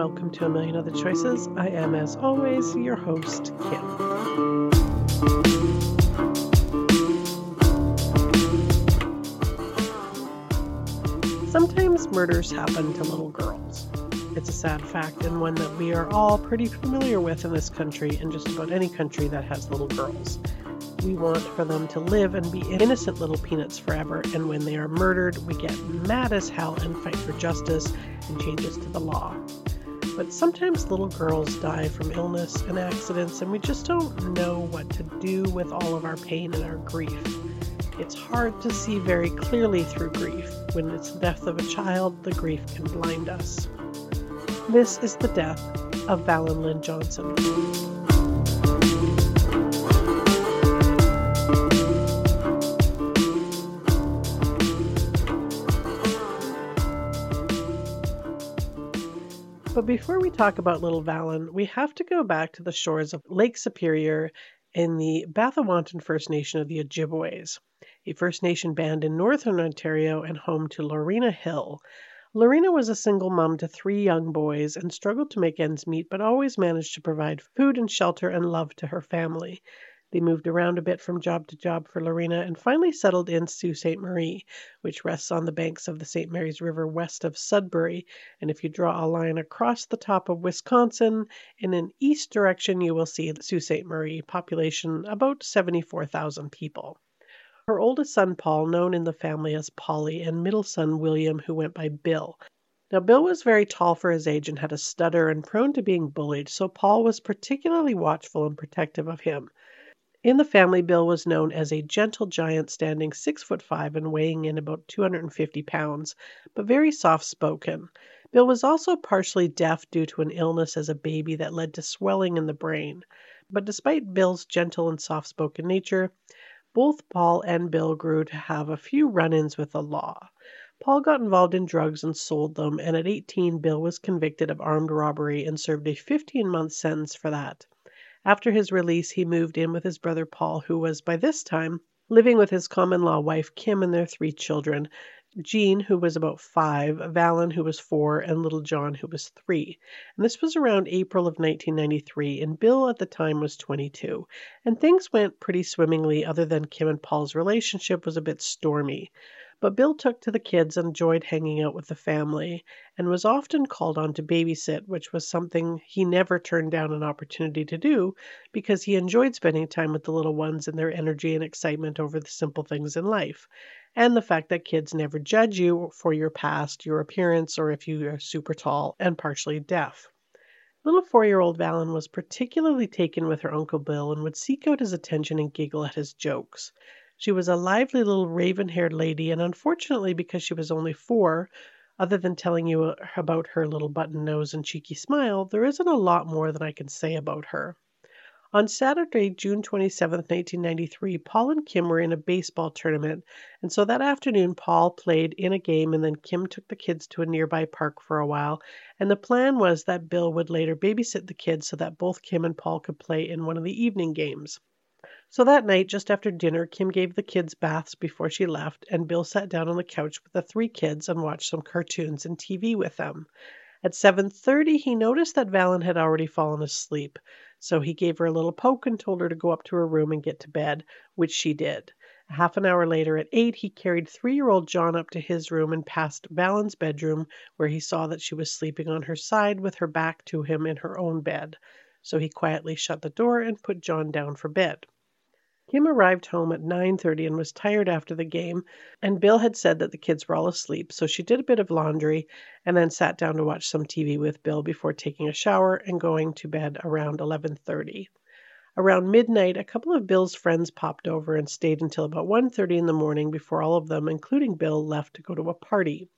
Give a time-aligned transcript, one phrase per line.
[0.00, 1.46] welcome to A Million Other Choices.
[1.58, 4.70] I am, as always, your host, Kim.
[11.50, 13.88] Sometimes murders happen to little girls.
[14.34, 17.68] It's a sad fact and one that we are all pretty familiar with in this
[17.68, 20.38] country and just about any country that has little girls.
[21.04, 24.76] We want for them to live and be innocent little peanuts forever, and when they
[24.76, 27.92] are murdered, we get mad as hell and fight for justice
[28.28, 29.36] and changes to the law.
[30.20, 34.90] But sometimes little girls die from illness and accidents, and we just don't know what
[34.90, 37.16] to do with all of our pain and our grief.
[37.98, 40.46] It's hard to see very clearly through grief.
[40.74, 43.66] When it's the death of a child, the grief can blind us.
[44.68, 45.58] This is the death
[46.06, 47.34] of Valin Lynn Johnson.
[59.80, 63.14] But before we talk about little Valin, we have to go back to the shores
[63.14, 64.30] of Lake Superior
[64.74, 67.58] in the Batchewana First Nation of the Ojibways,
[68.04, 71.80] a First Nation band in northern Ontario and home to Lorena Hill.
[72.34, 76.10] Lorena was a single mom to three young boys and struggled to make ends meet,
[76.10, 79.62] but always managed to provide food and shelter and love to her family.
[80.12, 83.46] They moved around a bit from job to job for Lorena and finally settled in
[83.46, 83.96] Sault Ste.
[83.96, 84.44] Marie,
[84.80, 86.32] which rests on the banks of the St.
[86.32, 88.06] Mary's River west of Sudbury.
[88.40, 91.26] And if you draw a line across the top of Wisconsin
[91.60, 93.84] in an east direction, you will see Sault Ste.
[93.84, 96.98] Marie, population about 74,000 people.
[97.68, 101.54] Her oldest son, Paul, known in the family as Polly, and middle son, William, who
[101.54, 102.36] went by Bill.
[102.90, 105.82] Now, Bill was very tall for his age and had a stutter and prone to
[105.82, 109.50] being bullied, so Paul was particularly watchful and protective of him.
[110.22, 114.12] In the family, Bill was known as a gentle giant standing six foot five and
[114.12, 116.14] weighing in about 250 pounds,
[116.54, 117.88] but very soft spoken.
[118.30, 121.80] Bill was also partially deaf due to an illness as a baby that led to
[121.80, 123.02] swelling in the brain.
[123.48, 126.12] But despite Bill's gentle and soft spoken nature,
[126.74, 130.28] both Paul and Bill grew to have a few run ins with the law.
[130.82, 134.60] Paul got involved in drugs and sold them, and at 18, Bill was convicted of
[134.60, 137.64] armed robbery and served a 15 month sentence for that.
[138.24, 141.80] After his release, he moved in with his brother Paul, who was by this time
[142.08, 144.88] living with his common law wife Kim and their three children
[145.40, 149.78] Jean, who was about five, Valin, who was four, and little John, who was three.
[150.16, 154.26] And this was around April of 1993, and Bill at the time was 22.
[154.64, 159.12] And things went pretty swimmingly, other than Kim and Paul's relationship was a bit stormy.
[159.60, 162.64] But Bill took to the kids and enjoyed hanging out with the family,
[162.96, 167.02] and was often called on to babysit, which was something he never turned down an
[167.02, 168.14] opportunity to do
[168.52, 172.18] because he enjoyed spending time with the little ones and their energy and excitement over
[172.18, 173.46] the simple things in life,
[173.94, 177.86] and the fact that kids never judge you for your past, your appearance, or if
[177.86, 180.08] you are super tall and partially deaf.
[180.84, 184.66] Little four year old Valin was particularly taken with her Uncle Bill and would seek
[184.66, 186.72] out his attention and giggle at his jokes.
[187.22, 191.50] She was a lively little raven haired lady, and unfortunately, because she was only four,
[191.98, 195.86] other than telling you uh, about her little button nose and cheeky smile, there isn't
[195.86, 197.76] a lot more than I can say about her.
[198.54, 203.22] On Saturday, June 27, 1993, Paul and Kim were in a baseball tournament,
[203.60, 207.06] and so that afternoon Paul played in a game and then Kim took the kids
[207.08, 208.62] to a nearby park for a while,
[208.98, 212.46] and the plan was that Bill would later babysit the kids so that both Kim
[212.46, 214.58] and Paul could play in one of the evening games.
[215.32, 219.06] So that night, just after dinner, Kim gave the kids baths before she left, and
[219.06, 222.36] Bill sat down on the couch with the three kids and watched some cartoons and
[222.36, 223.26] TV with them.
[223.84, 227.16] At 7:30 he noticed that Valin had already fallen asleep,
[227.60, 229.86] so he gave her a little poke and told her to go up to her
[229.86, 230.84] room and get to bed,
[231.14, 231.92] which she did.
[232.28, 235.52] Half an hour later, at eight, he carried three year old John up to his
[235.52, 239.60] room and past Valin's bedroom, where he saw that she was sleeping on her side
[239.60, 241.56] with her back to him in her own bed.
[242.02, 244.86] So he quietly shut the door and put John down for bed.
[245.70, 248.64] Kim arrived home at 9:30 and was tired after the game,
[249.00, 251.60] and Bill had said that the kids were all asleep, so she did a bit
[251.60, 252.26] of laundry
[252.66, 256.00] and then sat down to watch some TV with Bill before taking a shower and
[256.00, 258.08] going to bed around 11:30.
[258.76, 262.86] Around midnight, a couple of Bill's friends popped over and stayed until about 1:30 in
[262.86, 266.08] the morning before all of them, including Bill, left to go to a party.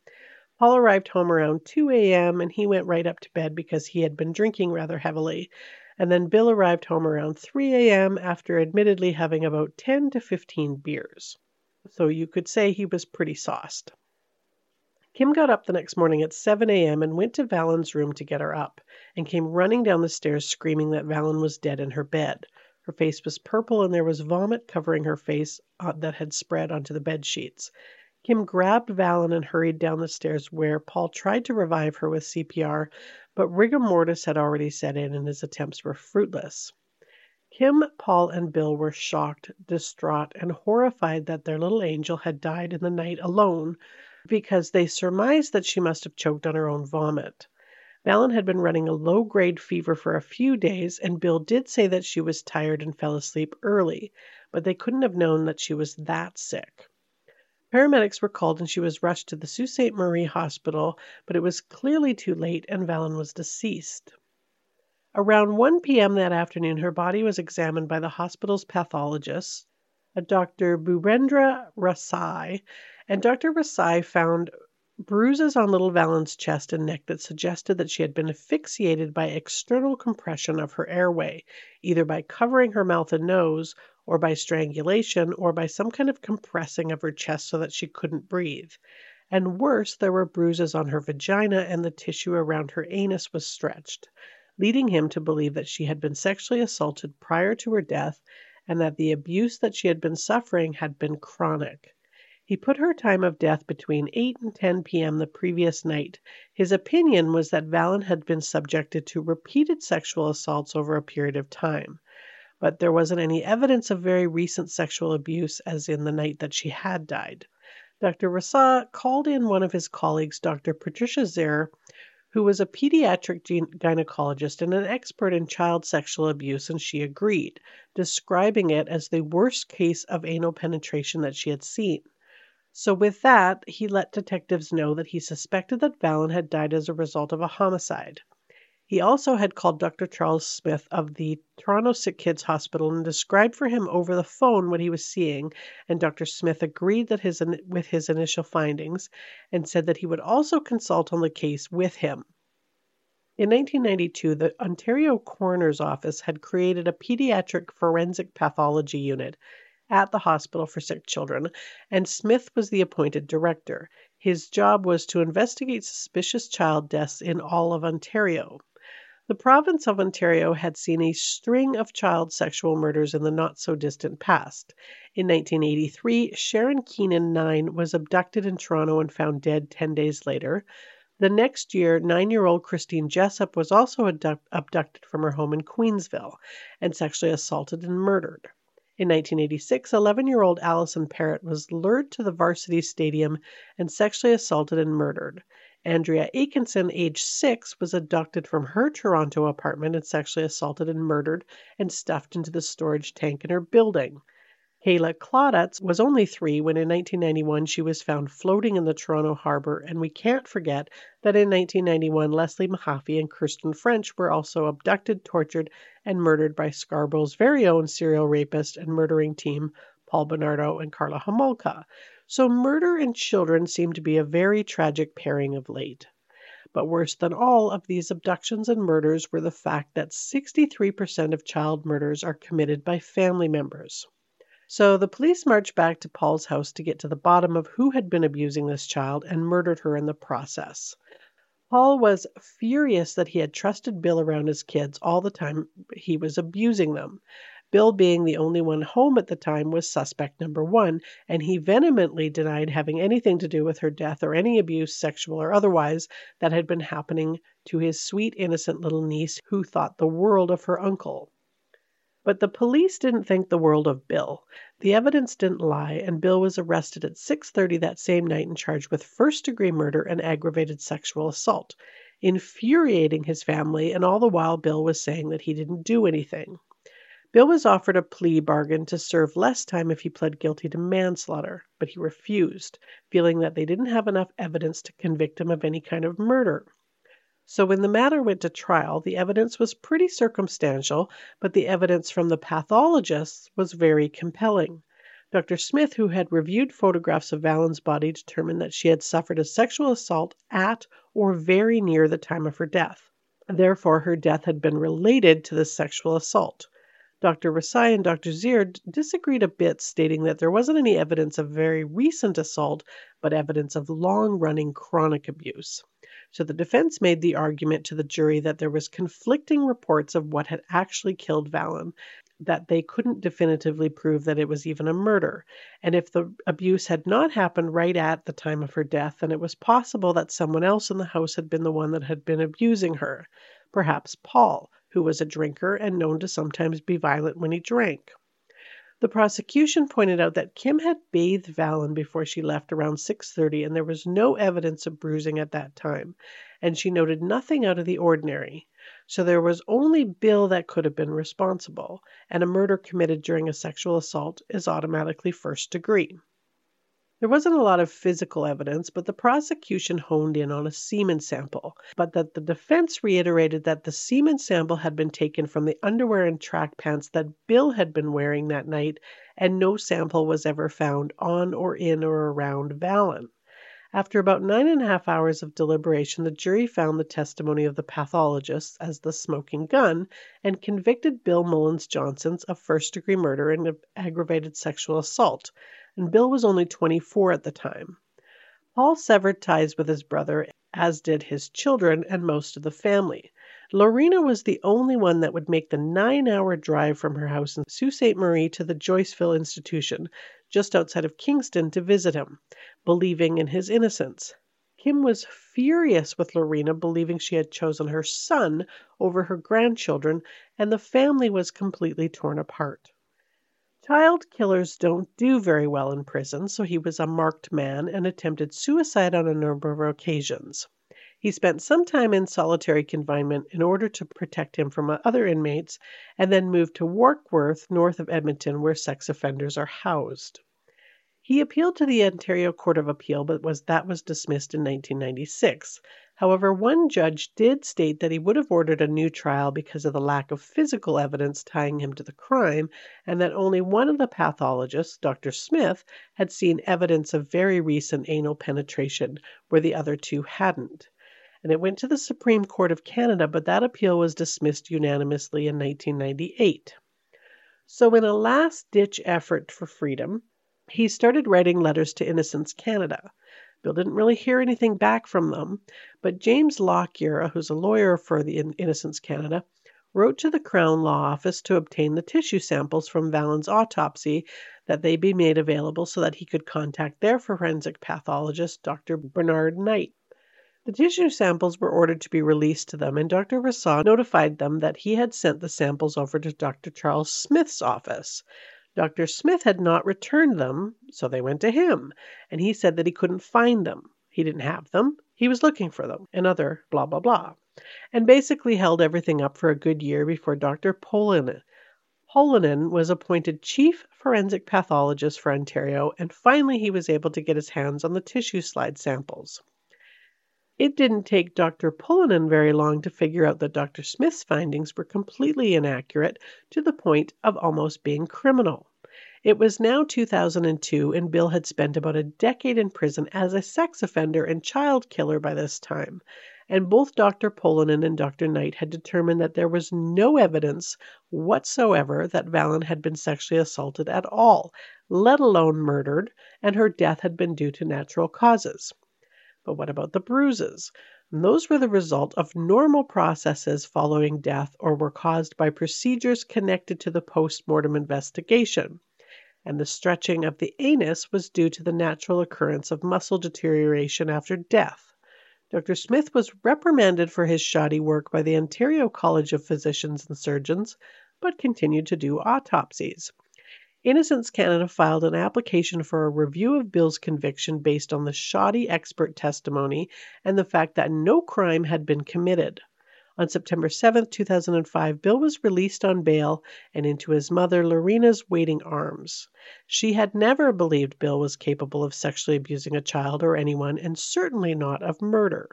[0.59, 2.41] Paul arrived home around 2 a.m.
[2.41, 5.51] and he went right up to bed because he had been drinking rather heavily
[5.99, 8.19] and then Bill arrived home around 3 a.m.
[8.19, 11.37] after admittedly having about 10 to 15 beers.
[11.91, 13.93] So you could say he was pretty sauced.
[15.15, 17.03] Kim got up the next morning at 7 a.m.
[17.03, 18.81] and went to Valin's room to get her up,
[19.15, 22.47] and came running down the stairs screaming that Valin was dead in her bed.
[22.83, 26.73] Her face was purple and there was vomit covering her face uh, that had spread
[26.73, 27.71] onto the bed sheets.
[28.25, 32.23] Kim grabbed Valin and hurried down the stairs where Paul tried to revive her with
[32.23, 32.87] CPR,
[33.35, 36.73] but rigor mortis had already set in and his attempts were fruitless.
[37.51, 42.73] Kim, Paul, and Bill were shocked, distraught, and horrified that their little angel had died
[42.73, 43.77] in the night alone
[44.27, 47.47] because they surmised that she must have choked on her own vomit.
[48.05, 51.69] Valin had been running a low grade fever for a few days, and Bill did
[51.69, 54.13] say that she was tired and fell asleep early,
[54.51, 56.89] but they couldn't have known that she was that sick.
[57.73, 59.95] Paramedics were called and she was rushed to the Sault Ste.
[59.95, 64.13] Marie Hospital, but it was clearly too late and Valin was deceased.
[65.15, 66.15] Around 1 p.m.
[66.17, 69.67] that afternoon, her body was examined by the hospital's pathologist,
[70.15, 70.77] a Dr.
[70.77, 72.61] Bhupendra Rasai,
[73.09, 73.55] and Dr.
[73.55, 74.51] Rasai found
[74.99, 79.29] bruises on little Valin's chest and neck that suggested that she had been asphyxiated by
[79.29, 81.43] external compression of her airway,
[81.81, 86.21] either by covering her mouth and nose or by strangulation, or by some kind of
[86.21, 88.73] compressing of her chest so that she couldn't breathe.
[89.31, 93.47] And worse, there were bruises on her vagina, and the tissue around her anus was
[93.47, 94.09] stretched,
[94.59, 98.21] leading him to believe that she had been sexually assaulted prior to her death
[98.69, 101.95] and that the abuse that she had been suffering had been chronic.
[102.45, 105.19] He put her time of death between 8 and 10 p.m.
[105.19, 106.19] the previous night.
[106.53, 111.37] His opinion was that Valin had been subjected to repeated sexual assaults over a period
[111.37, 112.01] of time
[112.63, 116.55] but there wasn't any evidence of very recent sexual abuse as in the night that
[116.55, 117.45] she had died.
[118.01, 118.31] Dr.
[118.31, 120.73] Rasa called in one of his colleagues, Dr.
[120.73, 121.73] Patricia Zer,
[122.31, 123.43] who was a pediatric
[123.79, 127.59] gynecologist and an expert in child sexual abuse, and she agreed,
[127.97, 132.03] describing it as the worst case of anal penetration that she had seen.
[132.71, 136.89] So, with that, he let detectives know that he suspected that Valin had died as
[136.89, 138.21] a result of a homicide.
[138.93, 140.07] He also had called Dr.
[140.07, 144.69] Charles Smith of the Toronto Sick Kids Hospital and described for him over the phone
[144.69, 145.51] what he was seeing,
[145.89, 146.27] and Dr.
[146.27, 149.09] Smith agreed that his, with his initial findings
[149.51, 152.27] and said that he would also consult on the case with him.
[153.39, 159.39] In 1992, the Ontario Coroner's Office had created a pediatric forensic pathology unit
[159.89, 161.49] at the Hospital for Sick Children,
[161.91, 163.89] and Smith was the appointed director.
[164.19, 168.59] His job was to investigate suspicious child deaths in all of Ontario.
[169.29, 173.57] The province of Ontario had seen a string of child sexual murders in the not
[173.57, 174.75] so distant past.
[175.15, 180.65] In 1983, Sharon Keenan, 9, was abducted in Toronto and found dead 10 days later.
[181.21, 185.61] The next year, nine year old Christine Jessop was also abducted from her home in
[185.61, 186.35] Queensville
[186.81, 188.49] and sexually assaulted and murdered.
[188.99, 193.39] In 1986, 11 year old Allison Parrott was lured to the varsity stadium
[193.79, 195.45] and sexually assaulted and murdered.
[195.85, 201.45] Andrea Aikenson, age six, was abducted from her Toronto apartment and sexually assaulted and murdered
[201.77, 204.21] and stuffed into the storage tank in her building.
[204.87, 209.35] Kayla Klaudusz was only three when in 1991 she was found floating in the Toronto
[209.35, 210.89] harbor, and we can't forget
[211.23, 215.71] that in 1991 Leslie Mahaffy and Kristen French were also abducted, tortured,
[216.05, 219.73] and murdered by Scarborough's very own serial rapist and murdering team,
[220.09, 221.85] Paul Bernardo and Karla Homolka.
[222.33, 226.07] So murder and children seem to be a very tragic pairing of late.
[226.73, 231.45] But worse than all of these abductions and murders were the fact that 63% of
[231.45, 234.07] child murders are committed by family members.
[234.67, 237.91] So the police marched back to Paul's house to get to the bottom of who
[237.91, 240.97] had been abusing this child and murdered her in the process.
[241.69, 242.27] Paul was
[242.59, 246.95] furious that he had trusted Bill around his kids all the time he was abusing
[246.95, 247.21] them.
[247.73, 251.57] Bill, being the only one home at the time, was suspect number one, and he
[251.57, 256.07] vehemently denied having anything to do with her death or any abuse, sexual or otherwise,
[256.39, 260.65] that had been happening to his sweet, innocent little niece who thought the world of
[260.65, 261.33] her uncle.
[262.25, 264.45] But the police didn't think the world of Bill.
[264.81, 268.91] The evidence didn't lie, and Bill was arrested at 6:30 that same night and charged
[268.91, 271.75] with first-degree murder and aggravated sexual assault,
[272.21, 276.59] infuriating his family, and all the while Bill was saying that he didn't do anything.
[277.33, 280.77] Bill was offered a plea bargain to serve less time if he pled guilty to
[280.77, 282.79] manslaughter, but he refused,
[283.11, 286.67] feeling that they didn't have enough evidence to convict him of any kind of murder.
[287.47, 291.11] So when the matter went to trial, the evidence was pretty circumstantial,
[291.41, 294.83] but the evidence from the pathologists was very compelling.
[295.31, 295.57] Dr.
[295.57, 299.91] Smith, who had reviewed photographs of Valin's body, determined that she had suffered a sexual
[299.91, 303.09] assault at or very near the time of her death.
[303.49, 306.67] Therefore, her death had been related to the sexual assault.
[307.23, 307.53] Dr.
[307.53, 308.31] Rasai and Dr.
[308.31, 312.83] Zier disagreed a bit, stating that there wasn't any evidence of very recent assault,
[313.21, 315.85] but evidence of long running chronic abuse.
[316.33, 320.33] So the defense made the argument to the jury that there was conflicting reports of
[320.33, 321.93] what had actually killed Valin,
[322.41, 325.45] that they couldn't definitively prove that it was even a murder.
[325.81, 329.31] And if the abuse had not happened right at the time of her death, then
[329.31, 332.25] it was possible that someone else in the house had been the one that had
[332.25, 333.29] been abusing her,
[333.71, 338.11] perhaps Paul who was a drinker and known to sometimes be violent when he drank.
[339.01, 343.75] The prosecution pointed out that Kim had bathed Valin before she left around 6:30 and
[343.75, 346.15] there was no evidence of bruising at that time,
[346.61, 348.69] and she noted nothing out of the ordinary.
[349.09, 353.49] So there was only Bill that could have been responsible, and a murder committed during
[353.49, 356.17] a sexual assault is automatically first degree.
[357.23, 361.21] There wasn't a lot of physical evidence, but the prosecution honed in on a semen
[361.21, 365.79] sample, but that the defense reiterated that the semen sample had been taken from the
[365.85, 368.99] underwear and track pants that Bill had been wearing that night,
[369.39, 373.29] and no sample was ever found on or in or around Valin.
[373.93, 377.77] After about nine and a half hours of deliberation, the jury found the testimony of
[377.77, 380.09] the pathologists as the smoking gun
[380.43, 385.53] and convicted Bill Mullins Johnson of first degree murder and aggravated sexual assault
[385.97, 387.99] and Bill was only 24 at the time.
[388.75, 393.31] Paul severed ties with his brother, as did his children and most of the family.
[393.75, 397.59] Lorena was the only one that would make the nine hour drive from her house
[397.59, 398.17] in Sault Ste.
[398.17, 400.09] Marie to the Joyceville Institution,
[400.49, 402.39] just outside of Kingston, to visit him,
[402.87, 404.35] believing in his innocence.
[404.79, 408.67] Kim was furious with Lorena, believing she had chosen her son
[408.99, 410.23] over her grandchildren,
[410.59, 412.92] and the family was completely torn apart.
[413.85, 418.07] Child killers don't do very well in prison, so he was a marked man and
[418.07, 420.69] attempted suicide on a number of occasions.
[421.19, 425.81] He spent some time in solitary confinement in order to protect him from other inmates,
[426.17, 430.39] and then moved to Warkworth, north of Edmonton, where sex offenders are housed.
[431.21, 435.81] He appealed to the Ontario Court of Appeal, but was that was dismissed in 1996.
[436.17, 439.95] However, one judge did state that he would have ordered a new trial because of
[439.95, 442.69] the lack of physical evidence tying him to the crime,
[443.07, 445.33] and that only one of the pathologists, Dr.
[445.33, 450.91] Smith, had seen evidence of very recent anal penetration, where the other two hadn't.
[451.43, 455.49] And it went to the Supreme Court of Canada, but that appeal was dismissed unanimously
[455.49, 456.75] in 1998.
[457.65, 460.25] So, in a last ditch effort for freedom,
[460.69, 463.11] he started writing letters to Innocence Canada.
[463.63, 465.61] Bill didn't really hear anything back from them,
[466.01, 469.45] but James Lockyer, who's a lawyer for the Innocence Canada,
[469.95, 474.27] wrote to the Crown Law Office to obtain the tissue samples from Valin's autopsy
[474.67, 478.97] that they be made available so that he could contact their forensic pathologist, Dr.
[478.97, 479.93] Bernard Knight.
[480.65, 483.41] The tissue samples were ordered to be released to them, and Dr.
[483.41, 486.71] Rasaud notified them that he had sent the samples over to Dr.
[486.71, 488.23] Charles Smith's office.
[488.75, 489.07] Dr.
[489.07, 491.93] Smith had not returned them, so they went to him,
[492.31, 493.91] and he said that he couldn't find them.
[494.09, 497.35] He didn't have them, he was looking for them, and other blah blah blah,
[497.93, 500.73] and basically held everything up for a good year before Dr.
[500.73, 501.43] Pollanen
[502.15, 507.37] Pollanen was appointed chief forensic pathologist for Ontario, and finally he was able to get
[507.37, 509.43] his hands on the tissue slide samples.
[510.63, 511.73] It didn't take Dr.
[511.73, 513.83] Pollanen very long to figure out that Dr.
[513.83, 518.69] Smith's findings were completely inaccurate to the point of almost being criminal.
[519.25, 523.43] It was now 2002, and Bill had spent about a decade in prison as a
[523.43, 526.01] sex offender and child killer by this time,
[526.49, 527.29] and both Dr.
[527.29, 528.29] Pollanen and Dr.
[528.29, 530.77] Knight had determined that there was no evidence
[531.11, 534.55] whatsoever that Valin had been sexually assaulted at all,
[534.89, 538.73] let alone murdered, and her death had been due to natural causes.
[539.45, 540.71] But what about the bruises?
[541.11, 546.79] Those were the result of normal processes following death or were caused by procedures connected
[546.81, 548.79] to the post mortem investigation.
[549.45, 554.09] And the stretching of the anus was due to the natural occurrence of muscle deterioration
[554.09, 554.93] after death.
[555.51, 555.75] Dr.
[555.75, 560.77] Smith was reprimanded for his shoddy work by the Ontario College of Physicians and Surgeons,
[561.21, 563.13] but continued to do autopsies.
[563.85, 568.69] Innocence Canada filed an application for a review of Bill's conviction based on the shoddy
[568.69, 569.89] expert testimony
[570.25, 572.61] and the fact that no crime had been committed.
[573.19, 578.63] On September 7, 2005, Bill was released on bail and into his mother Lorena's waiting
[578.63, 579.29] arms.
[579.67, 583.99] She had never believed Bill was capable of sexually abusing a child or anyone, and
[583.99, 585.49] certainly not of murder.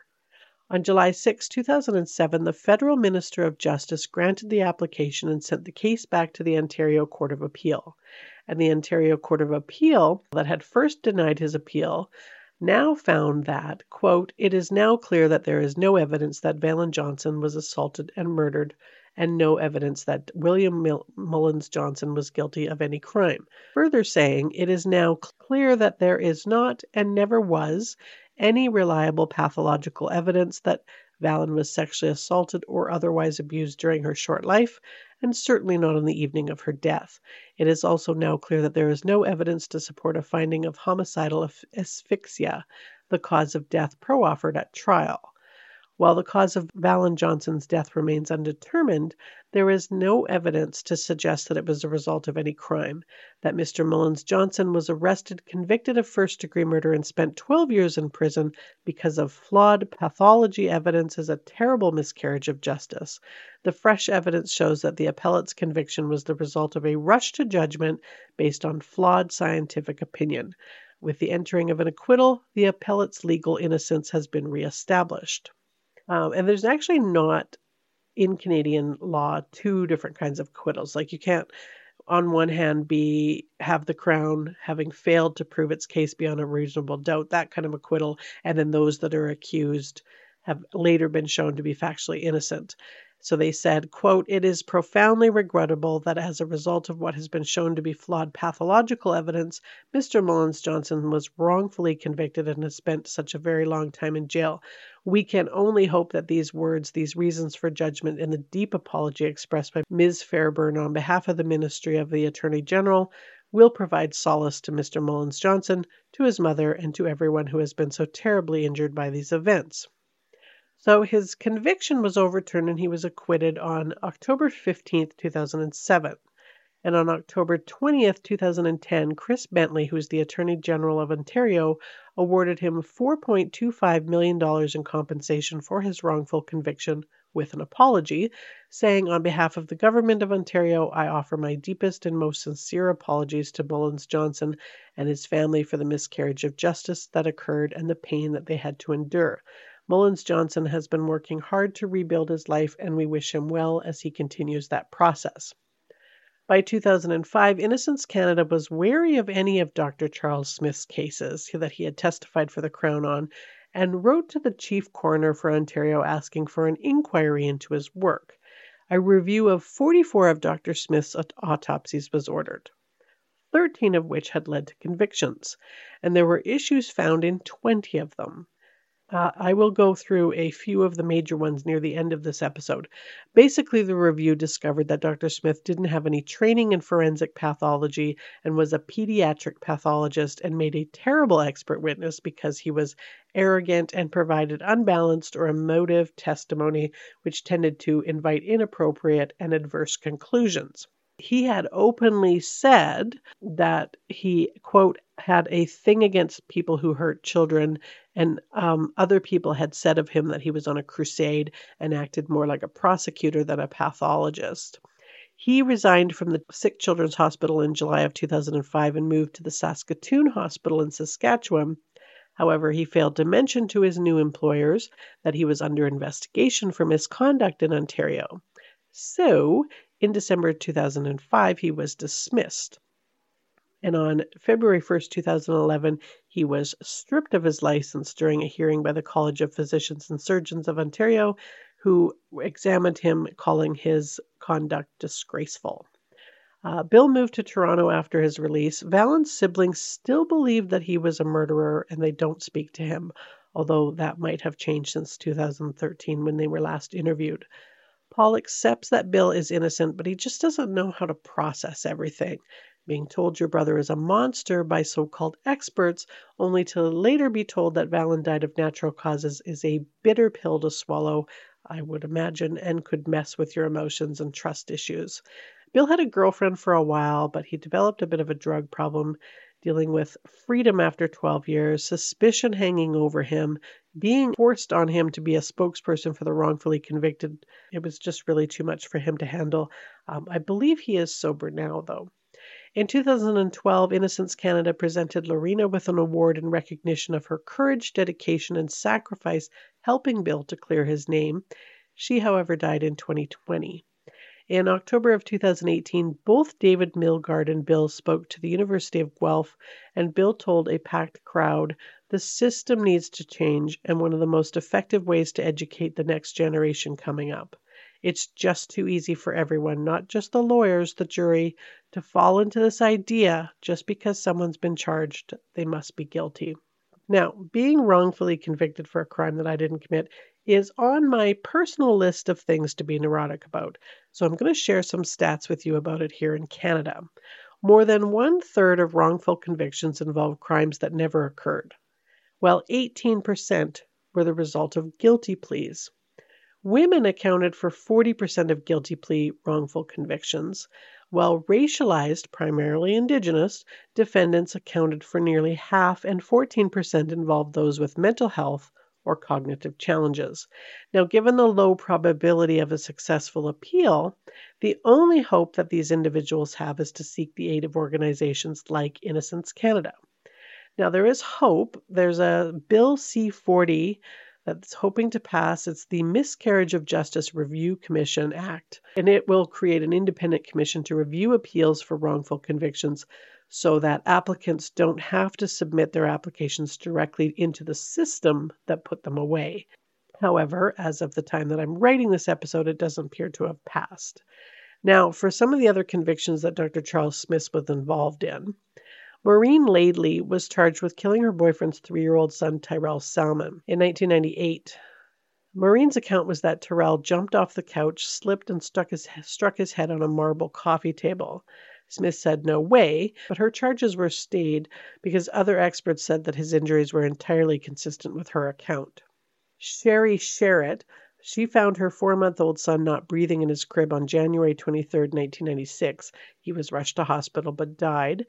[0.72, 5.72] On July 6, 2007, the Federal Minister of Justice granted the application and sent the
[5.72, 7.98] case back to the Ontario Court of Appeal.
[8.48, 12.12] And the Ontario Court of Appeal, that had first denied his appeal,
[12.62, 16.92] now found that, quote, it is now clear that there is no evidence that Valin
[16.92, 18.76] Johnson was assaulted and murdered
[19.18, 23.48] and no evidence that William Mil- Mullins Johnson was guilty of any crime.
[23.74, 27.98] Further saying, it is now clear that there is not and never was
[28.39, 30.84] any reliable pathological evidence that
[31.22, 34.79] Valin was sexually assaulted or otherwise abused during her short life,
[35.22, 37.19] and certainly not on the evening of her death.
[37.58, 40.77] It is also now clear that there is no evidence to support a finding of
[40.77, 42.65] homicidal asphyxia,
[43.10, 45.19] the cause of death proffered at trial.
[46.00, 49.18] While the cause of Valin Johnson's death remains undetermined,
[49.51, 53.03] there is no evidence to suggest that it was a result of any crime.
[53.41, 53.86] That Mr.
[53.86, 58.53] Mullins Johnson was arrested, convicted of first degree murder, and spent 12 years in prison
[58.86, 63.20] because of flawed pathology evidence is a terrible miscarriage of justice.
[63.63, 67.44] The fresh evidence shows that the appellate's conviction was the result of a rush to
[67.44, 68.00] judgment
[68.38, 70.56] based on flawed scientific opinion.
[71.01, 75.51] With the entering of an acquittal, the appellate's legal innocence has been reestablished.
[76.10, 77.56] Um, and there's actually not
[78.16, 80.96] in Canadian law two different kinds of acquittals.
[80.96, 81.50] Like you can't
[82.08, 86.46] on one hand be have the crown having failed to prove its case beyond a
[86.46, 90.01] reasonable doubt that kind of acquittal and then those that are accused
[90.42, 92.75] have later been shown to be factually innocent
[93.22, 97.28] so they said, quote, It is profoundly regrettable that as a result of what has
[97.28, 99.60] been shown to be flawed pathological evidence,
[99.94, 100.24] Mr.
[100.24, 104.63] Mullins Johnson was wrongfully convicted and has spent such a very long time in jail.
[105.04, 109.26] We can only hope that these words, these reasons for judgment, and the deep apology
[109.26, 110.24] expressed by Ms.
[110.24, 113.12] Fairburn on behalf of the Ministry of the Attorney General
[113.52, 115.04] will provide solace to Mr.
[115.04, 119.10] Mullins Johnson, to his mother, and to everyone who has been so terribly injured by
[119.10, 119.88] these events.
[120.82, 126.15] So his conviction was overturned and he was acquitted on October 15, 2007.
[126.86, 131.80] And on October 20th, 2010, Chris Bentley, who's the Attorney General of Ontario,
[132.15, 134.42] awarded him $4.25 million
[134.74, 138.32] in compensation for his wrongful conviction with an apology,
[138.70, 142.88] saying, On behalf of the Government of Ontario, I offer my deepest and most sincere
[142.88, 144.56] apologies to Mullins Johnson
[144.96, 148.56] and his family for the miscarriage of justice that occurred and the pain that they
[148.56, 149.44] had to endure.
[149.89, 153.82] Mullins Johnson has been working hard to rebuild his life, and we wish him well
[153.84, 155.52] as he continues that process.
[156.45, 160.08] By 2005, Innocence Canada was wary of any of Dr.
[160.08, 163.30] Charles Smith's cases that he had testified for the Crown on
[163.73, 168.38] and wrote to the Chief Coroner for Ontario asking for an inquiry into his work.
[168.91, 170.75] A review of 44 of Dr.
[170.75, 172.69] Smith's autopsies was ordered,
[173.54, 175.58] 13 of which had led to convictions,
[176.04, 178.45] and there were issues found in 20 of them.
[179.12, 182.22] Uh, I will go through a few of the major ones near the end of
[182.22, 182.88] this episode.
[183.34, 185.30] Basically, the review discovered that Dr.
[185.30, 190.76] Smith didn't have any training in forensic pathology and was a pediatric pathologist and made
[190.76, 192.95] a terrible expert witness because he was
[193.34, 196.91] arrogant and provided unbalanced or emotive testimony,
[197.24, 200.88] which tended to invite inappropriate and adverse conclusions
[201.19, 207.77] he had openly said that he, quote, had a thing against people who hurt children,
[208.15, 211.93] and um, other people had said of him that he was on a crusade and
[211.93, 214.79] acted more like a prosecutor than a pathologist.
[215.36, 219.51] He resigned from the Sick Children's Hospital in July of 2005 and moved to the
[219.51, 221.77] Saskatoon Hospital in Saskatchewan.
[222.34, 224.89] However, he failed to mention to his new employers
[225.23, 228.41] that he was under investigation for misconduct in Ontario.
[228.91, 229.65] So
[230.00, 232.80] in December 2005, he was dismissed.
[233.82, 238.92] And on February 1st, 2011, he was stripped of his license during a hearing by
[238.92, 241.38] the College of Physicians and Surgeons of Ontario,
[241.82, 245.86] who examined him, calling his conduct disgraceful.
[246.62, 248.82] Uh, Bill moved to Toronto after his release.
[248.82, 253.14] Valin's siblings still believe that he was a murderer and they don't speak to him,
[253.56, 257.46] although that might have changed since 2013 when they were last interviewed.
[258.12, 262.39] Paul accepts that Bill is innocent, but he just doesn't know how to process everything.
[262.88, 266.08] Being told your brother is a monster by so called experts,
[266.39, 270.60] only to later be told that Valin died of natural causes, is a bitter pill
[270.62, 271.28] to swallow,
[271.65, 275.22] I would imagine, and could mess with your emotions and trust issues.
[275.72, 278.72] Bill had a girlfriend for a while, but he developed a bit of a drug
[278.72, 279.17] problem,
[279.62, 283.60] dealing with freedom after 12 years, suspicion hanging over him,
[283.98, 287.45] being forced on him to be a spokesperson for the wrongfully convicted.
[287.74, 289.72] It was just really too much for him to handle.
[290.08, 292.10] Um, I believe he is sober now, though.
[292.74, 298.56] In 2012, Innocence Canada presented Lorena with an award in recognition of her courage, dedication,
[298.56, 299.50] and sacrifice
[299.82, 301.43] helping Bill to clear his name.
[301.95, 303.84] She, however, died in 2020.
[304.50, 309.56] In October of 2018, both David Milgaard and Bill spoke to the University of Guelph,
[309.96, 311.76] and Bill told a packed crowd
[312.10, 316.04] the system needs to change, and one of the most effective ways to educate the
[316.04, 317.56] next generation coming up.
[318.02, 321.56] It's just too easy for everyone, not just the lawyers, the jury,
[321.92, 326.56] to fall into this idea just because someone's been charged, they must be guilty.
[327.08, 330.10] Now, being wrongfully convicted for a crime that I didn't commit
[330.50, 333.78] is on my personal list of things to be neurotic about.
[334.12, 337.04] So I'm going to share some stats with you about it here in Canada.
[337.62, 341.76] More than one third of wrongful convictions involve crimes that never occurred,
[342.40, 343.82] while 18%
[344.16, 345.92] were the result of guilty pleas.
[346.64, 350.68] Women accounted for 40% of guilty plea wrongful convictions,
[351.12, 358.30] while racialized, primarily Indigenous, defendants accounted for nearly half, and 14% involved those with mental
[358.30, 358.72] health
[359.06, 360.48] or cognitive challenges.
[360.94, 364.18] Now, given the low probability of a successful appeal,
[364.62, 369.00] the only hope that these individuals have is to seek the aid of organizations like
[369.02, 369.94] Innocence Canada.
[370.78, 371.84] Now, there is hope.
[371.90, 374.02] There's a Bill C 40
[374.46, 375.68] that's hoping to pass.
[375.68, 380.84] It's the Miscarriage of Justice Review Commission Act, and it will create an independent commission
[380.86, 383.06] to review appeals for wrongful convictions
[383.50, 389.04] so that applicants don't have to submit their applications directly into the system that put
[389.04, 389.66] them away.
[390.22, 393.64] However, as of the time that I'm writing this episode, it doesn't appear to have
[393.66, 394.22] passed.
[394.84, 396.82] Now, for some of the other convictions that Dr.
[396.82, 398.54] Charles Smith was involved in,
[399.24, 403.80] Maureen Laidley was charged with killing her boyfriend's three year old son, Tyrell Salmon, in
[403.80, 404.78] 1998.
[405.54, 409.74] Maureen's account was that Tyrell jumped off the couch, slipped, and struck his, struck his
[409.74, 411.44] head on a marble coffee table.
[411.91, 414.69] Smith said no way, but her charges were stayed
[415.02, 419.02] because other experts said that his injuries were entirely consistent with her account.
[419.58, 420.86] Sherry Sherritt,
[421.19, 424.99] she found her four month old son not breathing in his crib on January 23,
[424.99, 426.12] 1996.
[426.39, 428.28] He was rushed to hospital but died.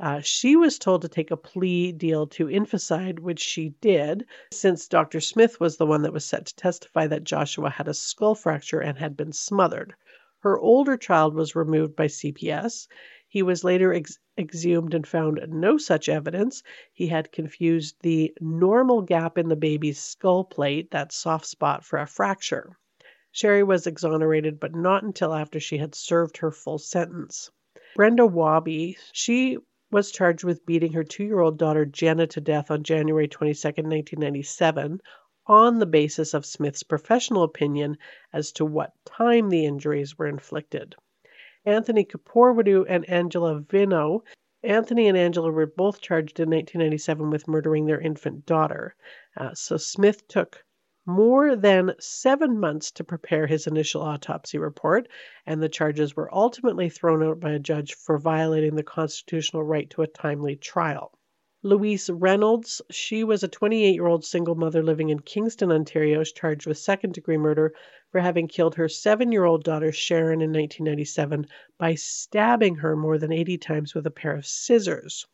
[0.00, 4.88] Uh, she was told to take a plea deal to infanticide, which she did, since
[4.88, 5.20] Dr.
[5.20, 8.80] Smith was the one that was set to testify that Joshua had a skull fracture
[8.80, 9.94] and had been smothered.
[10.42, 12.88] Her older child was removed by CPS.
[13.28, 16.64] He was later ex- exhumed and found no such evidence.
[16.92, 21.98] He had confused the normal gap in the baby's skull plate, that soft spot, for
[22.00, 22.76] a fracture.
[23.30, 27.50] Sherry was exonerated, but not until after she had served her full sentence.
[27.94, 29.58] Brenda Waudby, she
[29.92, 33.54] was charged with beating her two year old daughter Jenna to death on January 22,
[33.68, 35.00] 1997,
[35.52, 37.98] on the basis of Smith's professional opinion
[38.32, 40.94] as to what time the injuries were inflicted.
[41.66, 44.22] Anthony Kporwodu and Angela Veno.
[44.62, 48.94] Anthony and Angela were both charged in 1997 with murdering their infant daughter.
[49.36, 50.64] Uh, so Smith took
[51.04, 55.06] more than seven months to prepare his initial autopsy report,
[55.44, 59.90] and the charges were ultimately thrown out by a judge for violating the constitutional right
[59.90, 61.12] to a timely trial.
[61.64, 66.66] Louise Reynolds, she was a 28 year old single mother living in Kingston, Ontario, charged
[66.66, 67.72] with second degree murder
[68.10, 71.46] for having killed her seven year old daughter Sharon in 1997
[71.78, 75.26] by stabbing her more than 80 times with a pair of scissors.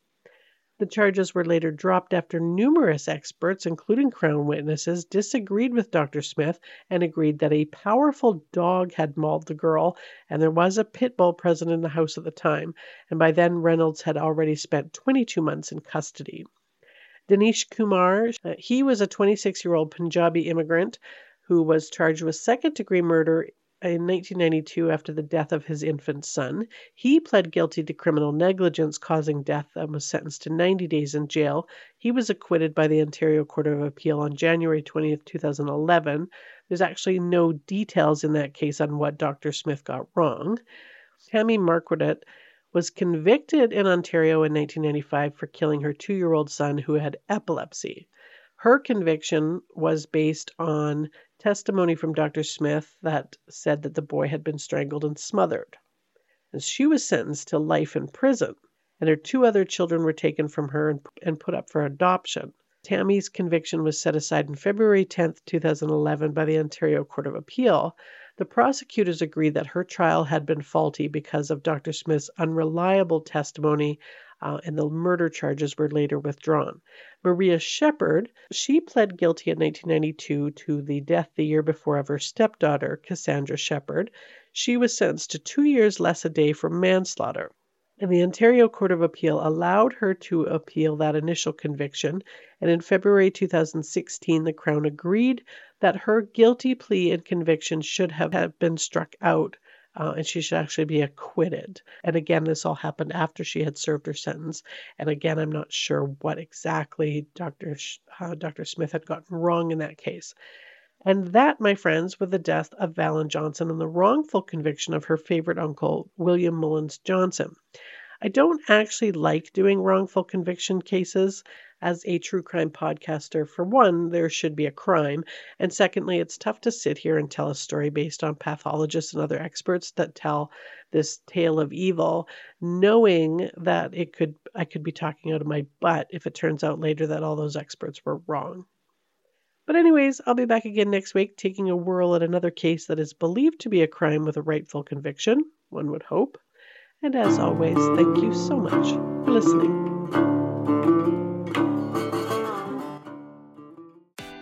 [0.78, 6.22] The charges were later dropped after numerous experts, including Crown witnesses, disagreed with Dr.
[6.22, 9.96] Smith and agreed that a powerful dog had mauled the girl,
[10.30, 12.76] and there was a pit bull present in the house at the time,
[13.10, 16.46] and by then Reynolds had already spent 22 months in custody.
[17.28, 21.00] Dinesh Kumar, uh, he was a 26 year old Punjabi immigrant
[21.48, 23.48] who was charged with second degree murder
[23.80, 26.66] in 1992 after the death of his infant son.
[26.94, 31.28] He pled guilty to criminal negligence causing death and was sentenced to 90 days in
[31.28, 31.68] jail.
[31.96, 36.28] He was acquitted by the Ontario Court of Appeal on January 20th, 2011.
[36.68, 39.52] There's actually no details in that case on what Dr.
[39.52, 40.58] Smith got wrong.
[41.28, 42.24] Tammy Marquardt
[42.72, 47.16] was convicted in Ontario in 1995 for killing her two year old son who had
[47.28, 48.08] epilepsy.
[48.56, 52.42] Her conviction was based on testimony from Dr.
[52.42, 55.76] Smith that said that the boy had been strangled and smothered.
[56.52, 58.54] And she was sentenced to life in prison,
[59.00, 62.52] and her two other children were taken from her and, and put up for adoption.
[62.82, 67.96] Tammy's conviction was set aside on February 10, 2011, by the Ontario Court of Appeal.
[68.36, 71.92] The prosecutors agreed that her trial had been faulty because of Dr.
[71.92, 73.98] Smith's unreliable testimony
[74.40, 76.80] uh, and the murder charges were later withdrawn.
[77.24, 82.18] Maria Shepherd, she pled guilty in 1992 to the death the year before of her
[82.18, 84.10] stepdaughter, Cassandra Shepherd.
[84.52, 87.50] She was sentenced to two years less a day for manslaughter.
[88.00, 92.22] And the Ontario Court of Appeal allowed her to appeal that initial conviction.
[92.60, 95.42] And in February 2016, the Crown agreed
[95.80, 99.56] that her guilty plea and conviction should have, have been struck out
[99.98, 101.82] uh, and she should actually be acquitted.
[102.04, 104.62] And again, this all happened after she had served her sentence.
[104.98, 107.76] And again, I'm not sure what exactly Dr.
[107.76, 108.64] Sh- uh, Dr.
[108.64, 110.34] Smith had gotten wrong in that case.
[111.04, 115.06] And that, my friends, with the death of Valin Johnson and the wrongful conviction of
[115.06, 117.56] her favorite uncle, William Mullins Johnson.
[118.20, 121.44] I don't actually like doing wrongful conviction cases
[121.80, 125.24] as a true crime podcaster, for one, there should be a crime.
[125.58, 129.22] And secondly, it's tough to sit here and tell a story based on pathologists and
[129.22, 130.50] other experts that tell
[130.90, 132.28] this tale of evil,
[132.60, 136.64] knowing that it could I could be talking out of my butt if it turns
[136.64, 138.64] out later that all those experts were wrong.
[139.66, 142.98] But, anyways, I'll be back again next week taking a whirl at another case that
[142.98, 146.38] is believed to be a crime with a rightful conviction, one would hope.
[147.02, 148.88] And as always, thank you so much
[149.24, 149.87] for listening.